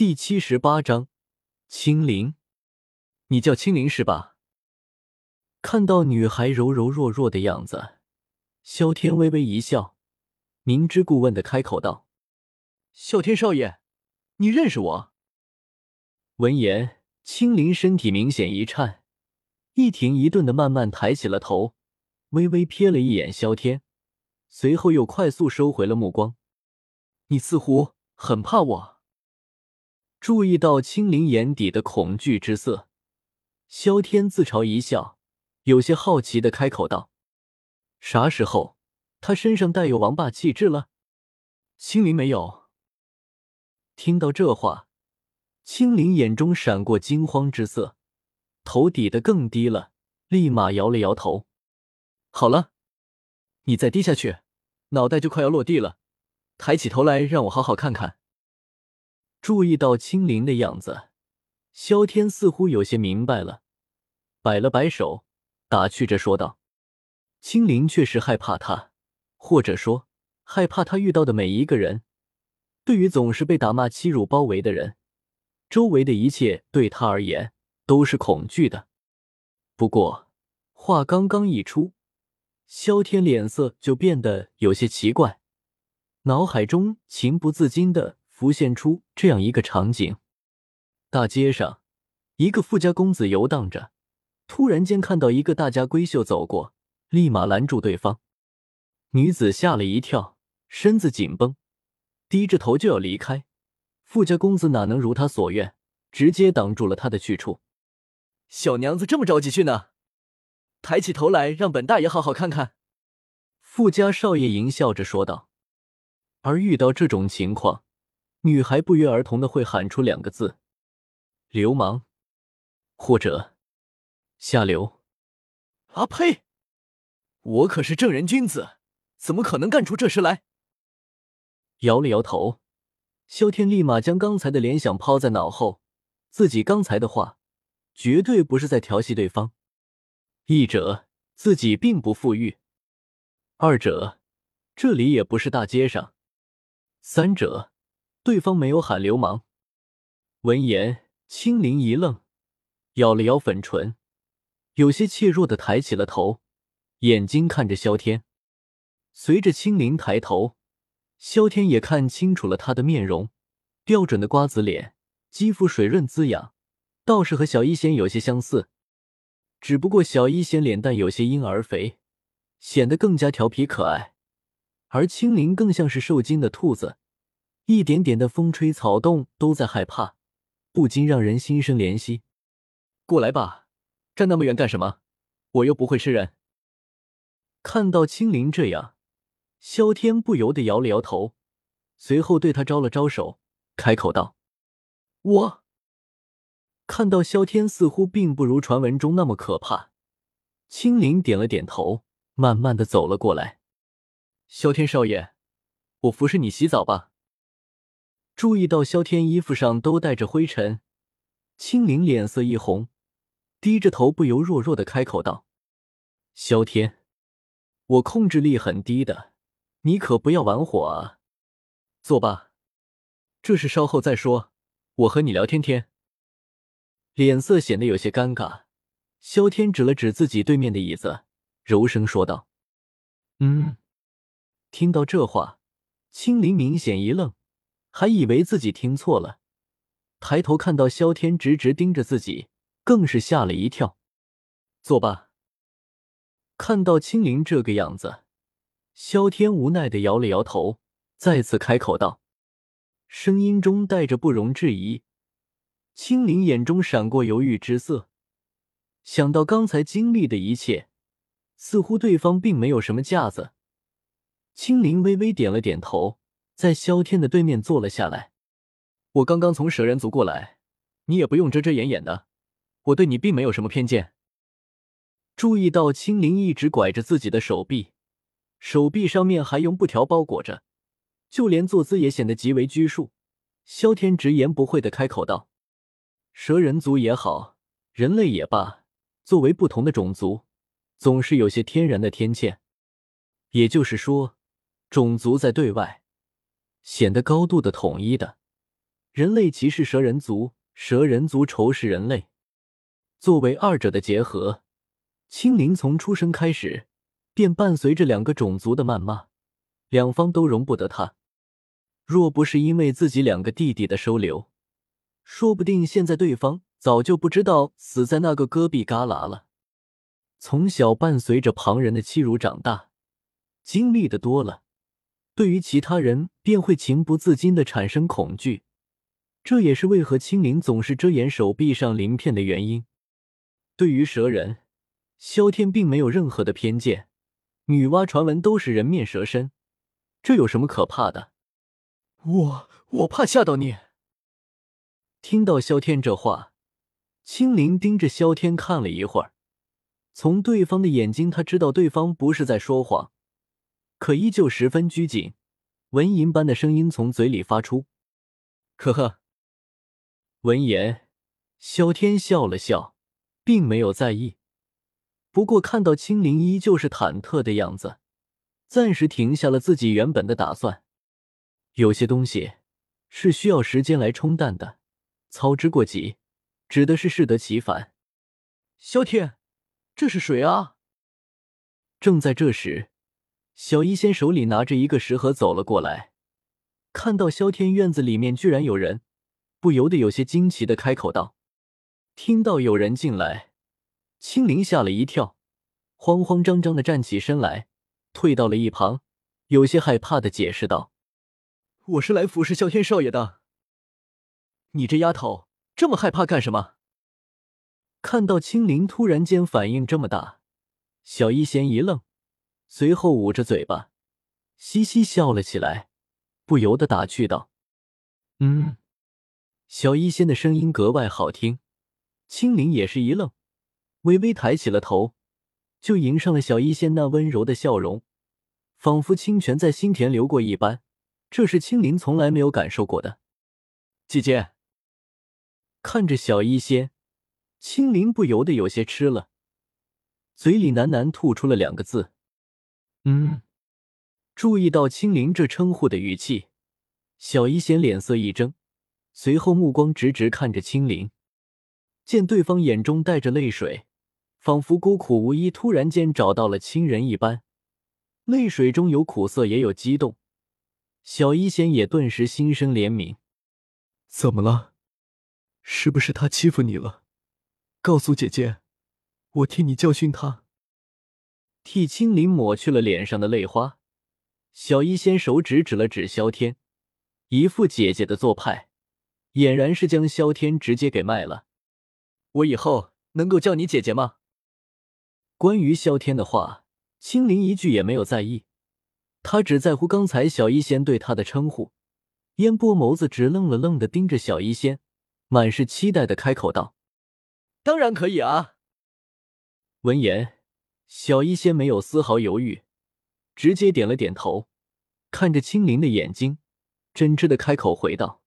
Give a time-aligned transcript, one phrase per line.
[0.00, 1.08] 第七十八章，
[1.68, 2.34] 青灵，
[3.26, 4.34] 你叫青灵是吧？
[5.60, 7.98] 看到女孩柔柔弱弱的样子，
[8.62, 9.98] 萧天微微一笑，
[10.62, 12.06] 明知故问的开口道
[12.96, 13.78] ：“啸天少爷，
[14.36, 15.12] 你认识我？”
[16.36, 19.04] 闻言，青灵身体明显一颤，
[19.74, 21.74] 一停一顿的慢慢抬起了头，
[22.30, 23.82] 微微瞥了一眼萧天，
[24.48, 26.36] 随后又快速收回了目光。
[27.26, 28.99] 你似乎很怕我。
[30.20, 32.86] 注意到青灵眼底的恐惧之色，
[33.68, 35.18] 萧天自嘲一笑，
[35.62, 37.10] 有些好奇的开口道
[38.00, 38.76] ：“啥时候
[39.22, 40.88] 他身上带有王霸气质了？”
[41.78, 42.64] 青灵没有。
[43.96, 44.88] 听到这话，
[45.64, 47.96] 青灵眼中闪过惊慌之色，
[48.62, 49.90] 头抵得更低了，
[50.28, 51.46] 立马摇了摇头
[52.30, 52.72] ：“好了，
[53.64, 54.40] 你再低下去，
[54.90, 55.96] 脑袋就快要落地了。
[56.58, 58.18] 抬起头来，让我好好看看。”
[59.40, 61.08] 注意到青灵的样子，
[61.72, 63.62] 萧天似乎有些明白了，
[64.42, 65.24] 摆了摆手，
[65.66, 66.58] 打趣着说道
[67.40, 68.90] ：“青灵确实害怕他，
[69.36, 70.06] 或者说
[70.42, 72.02] 害怕他遇到的每一个人。
[72.84, 74.96] 对于总是被打骂、欺辱包围的人，
[75.70, 77.54] 周围的一切对他而言
[77.86, 78.88] 都是恐惧的。
[79.74, 80.28] 不过
[80.72, 81.94] 话刚刚一出，
[82.66, 85.40] 萧天脸色就变得有些奇怪，
[86.22, 90.16] 脑海中情不自禁的。”浮现出这样一个场景：
[91.10, 91.82] 大街上，
[92.36, 93.90] 一个富家公子游荡着，
[94.46, 96.72] 突然间看到一个大家闺秀走过，
[97.10, 98.18] 立马拦住对方。
[99.10, 101.54] 女子吓了一跳，身子紧绷，
[102.30, 103.44] 低着头就要离开。
[104.04, 105.74] 富家公子哪能如他所愿，
[106.10, 107.60] 直接挡住了他的去处。
[108.48, 109.88] 小娘子这么着急去呢？
[110.80, 112.72] 抬起头来，让本大爷好好看看。
[113.60, 115.50] 富家少爷淫笑着说道。
[116.40, 117.84] 而遇到这种情况，
[118.42, 120.56] 女孩不约而同的会喊出两个字
[121.50, 122.06] ：“流氓”
[122.96, 123.54] 或者
[124.38, 125.00] “下流”。
[125.92, 126.42] 啊呸！
[127.42, 128.78] 我可是正人君子，
[129.16, 130.42] 怎么可能干出这事来？
[131.80, 132.60] 摇了摇头，
[133.26, 135.82] 萧天立马将刚才的联想抛在脑后，
[136.30, 137.38] 自己刚才的话
[137.92, 139.52] 绝对不是在调戏对方。
[140.46, 142.58] 一者，自己并不富裕；
[143.56, 144.18] 二者，
[144.74, 146.14] 这里也不是大街上；
[147.02, 147.69] 三者。
[148.30, 149.42] 对方没有喊流氓。
[150.42, 152.20] 闻言，青灵一愣，
[152.92, 153.96] 咬了咬粉唇，
[154.74, 156.40] 有些怯弱的抬起了头，
[157.00, 158.22] 眼睛看着萧天。
[159.12, 160.56] 随着青灵抬头，
[161.18, 163.30] 萧天也看清楚了他的面容，
[163.82, 164.94] 标准的瓜子脸，
[165.32, 166.54] 肌肤水润滋养，
[167.04, 168.68] 倒是和小一仙有些相似。
[169.60, 171.98] 只不过小一仙脸蛋有些婴儿肥，
[172.60, 174.14] 显得更加调皮可爱，
[174.90, 176.96] 而青灵更像是受惊的兔子。
[177.70, 180.16] 一点点的风吹草动都在害怕，
[180.72, 182.22] 不禁让人心生怜惜。
[183.06, 183.68] 过来吧，
[184.16, 184.98] 站那么远干什么？
[185.52, 186.34] 我又不会吃人。
[187.62, 188.96] 看到青灵这样，
[189.60, 191.36] 萧天不由得摇了摇头，
[191.96, 193.38] 随后对他招了招手，
[193.76, 194.34] 开口道
[195.22, 195.62] ：“我。”
[196.88, 199.92] 看到萧天似乎并不如传闻中那么可怕，
[200.68, 202.02] 青灵点了点头，
[202.34, 203.60] 慢慢的走了过来。
[204.48, 205.34] 萧天少爷，
[206.00, 207.09] 我服侍你洗澡吧。
[208.36, 210.80] 注意到萧天衣服上都带着灰尘，
[211.56, 212.88] 青灵脸色一红，
[213.60, 215.44] 低着头不由弱弱的开口道
[216.34, 217.02] ：“萧天，
[217.86, 219.32] 我控制力很低的，
[219.82, 221.18] 你可不要玩火啊！
[222.02, 222.50] 坐吧，
[223.42, 224.52] 这事稍后再说。
[224.94, 225.88] 我和你聊天天。”
[227.14, 228.62] 脸色显得有些尴尬，
[229.20, 231.24] 萧天指了指自己对面的椅子，
[231.62, 232.48] 柔声说道
[233.40, 233.76] ：“嗯。”
[234.70, 235.58] 听到这话，
[236.10, 237.34] 青灵明显一愣。
[237.90, 239.40] 还以为自己听错了，
[240.20, 242.48] 抬头看到萧天直直盯着自己，
[242.84, 243.96] 更是吓了一跳。
[244.80, 245.30] 坐吧。
[246.56, 248.22] 看到青灵这个样子，
[248.92, 250.78] 萧天无奈的摇了摇头，
[251.16, 252.20] 再次开口道，
[253.08, 255.02] 声音中带着不容置疑。
[255.94, 258.08] 青灵眼中闪过犹豫之色，
[259.02, 260.88] 想到刚才经历的一切，
[261.56, 263.50] 似乎对方并没有什么架子。
[264.54, 266.19] 青灵微微点了点头。
[266.60, 268.32] 在萧天的对面坐了下来。
[269.12, 270.58] 我刚刚从蛇人族过来，
[271.06, 272.26] 你也不用遮遮掩掩的，
[272.82, 274.12] 我对你并没有什么偏见。
[275.34, 277.92] 注意到青灵一直拐着自己的手臂，
[278.58, 280.62] 手臂上面还用布条包裹着，
[281.30, 283.10] 就连坐姿也显得极为拘束。
[283.64, 285.48] 萧天直言不讳的开口道
[286.34, 287.56] ：“蛇人族也好，
[287.94, 288.84] 人类也罢，
[289.24, 290.42] 作为不同的种族，
[290.98, 292.58] 总是有些天然的天堑。
[293.52, 294.36] 也就是说，
[294.90, 295.96] 种族在对外。”
[296.82, 298.36] 显得高度的统一的，
[299.12, 302.28] 人类歧视蛇人族，蛇人族仇视人类。
[303.18, 304.62] 作为二者的结合，
[305.28, 306.86] 青灵从出生开始
[307.34, 309.26] 便伴随着两个种族的谩骂，
[309.88, 311.14] 两方都容不得他。
[312.06, 314.50] 若不是因为自己两个弟弟的收留，
[315.22, 319.46] 说不定现在对方早就不知道死在那个戈壁旮旯了。
[320.38, 322.88] 从小伴随着旁人的欺辱长大，
[323.62, 324.62] 经历的多了，
[325.34, 328.62] 对于其他人便会情不自禁的产生恐惧。
[329.42, 332.84] 这也是为何青灵总是遮掩手臂上鳞片的原因。
[333.74, 334.58] 对于蛇人，
[335.16, 337.08] 萧天并没有任何的偏见。
[337.66, 339.52] 女娲传闻都是人面蛇身，
[340.22, 341.30] 这有什么可怕的？
[342.22, 343.76] 我我怕吓到你。
[345.22, 346.52] 听到萧天这话，
[347.24, 349.32] 青灵盯着萧天看了一会儿，
[350.12, 353.12] 从对方的眼睛，他知道对方不是在说谎，
[354.00, 355.34] 可依旧十分拘谨，
[355.90, 357.86] 蚊蝇般的声音从嘴里发出
[358.74, 359.20] ：“呵呵。”
[360.42, 361.06] 闻言，
[361.60, 362.96] 萧天笑了笑。
[363.42, 364.36] 并没有在意，
[365.32, 367.98] 不过看到青灵依旧是忐忑的样子，
[368.68, 370.84] 暂时停下了自己原本的打算。
[371.72, 372.52] 有些东西
[373.08, 374.78] 是需要时间来冲淡的，
[375.30, 376.16] 操之过急，
[376.68, 377.92] 指的是适得其反。
[378.78, 379.36] 萧天，
[379.96, 380.76] 这是谁啊？
[381.98, 382.89] 正在这时，
[383.54, 386.12] 小医仙手里拿着一个食盒走了过来，
[386.92, 389.02] 看到萧天院子里面居然有人，
[389.60, 391.34] 不由得有些惊奇的开口道。
[392.16, 393.52] 听到有人进来，
[394.18, 395.36] 青灵吓了一跳，
[395.96, 397.68] 慌慌张张的站起身来，
[398.12, 399.00] 退到了一旁，
[399.46, 400.92] 有些害怕的解释道
[401.86, 403.40] ：“我是来服侍萧天少爷的。
[404.72, 406.74] 你这丫头这么害怕干什么？”
[408.02, 410.40] 看到青灵突然间反应这么大，
[411.04, 412.00] 小医仙一愣，
[412.72, 413.90] 随后捂着嘴巴，
[414.56, 415.88] 嘻嘻笑了起来，
[416.46, 417.50] 不由得打趣道
[418.38, 418.76] ：“嗯。”
[419.66, 421.58] 小医仙的声音格外好听。
[422.28, 423.32] 青灵也是一愣，
[424.02, 425.16] 微微抬起了头，
[425.80, 428.04] 就迎上了小医仙那温柔的笑容，
[428.76, 430.80] 仿佛清泉在心田流过一般。
[431.28, 433.18] 这是青灵从来没有感受过的。
[434.06, 434.52] 姐姐
[435.82, 436.92] 看着小医仙，
[437.58, 439.28] 青灵不由得有些吃了，
[440.36, 442.12] 嘴里喃喃吐出了两个字
[443.04, 443.42] ：“嗯。”
[444.34, 446.46] 注意到青灵这称呼的语气，
[447.18, 448.54] 小医仙脸色一怔，
[449.12, 451.10] 随后目光直直看着青灵。
[452.06, 453.84] 见对方眼中带着泪水，
[454.38, 457.42] 仿佛孤苦无依，突然间找到了亲人一般，
[458.24, 460.16] 泪水中有苦涩，也有激动。
[461.02, 463.16] 小医仙也顿时心生怜悯。
[464.08, 464.72] 怎么了？
[465.62, 467.02] 是不是他欺负你了？
[467.82, 468.58] 告诉姐姐，
[469.32, 470.44] 我替你教训他。
[471.62, 473.78] 替青灵抹去了脸上的泪花，
[474.52, 476.56] 小医仙手指指了指萧天，
[477.28, 478.68] 一副姐姐的做派，
[479.34, 481.44] 俨然是将萧天直接给卖了。
[482.32, 484.16] 我以后能够叫你姐姐吗？
[485.36, 486.64] 关于萧天的话，
[486.98, 488.44] 青灵一句也没有在意，
[489.22, 491.72] 他只在乎刚才小医仙对他的称呼。
[492.36, 494.80] 烟波眸子直愣了愣的盯着小医仙，
[495.28, 496.74] 满是期待的开口道
[497.62, 498.54] ：“当然可以啊！”
[499.82, 500.39] 闻言，
[500.90, 502.62] 小医仙没有丝毫犹豫，
[503.36, 504.48] 直接点了点头，
[505.12, 506.38] 看着青灵的眼睛，
[506.92, 508.20] 真挚的开口回道：“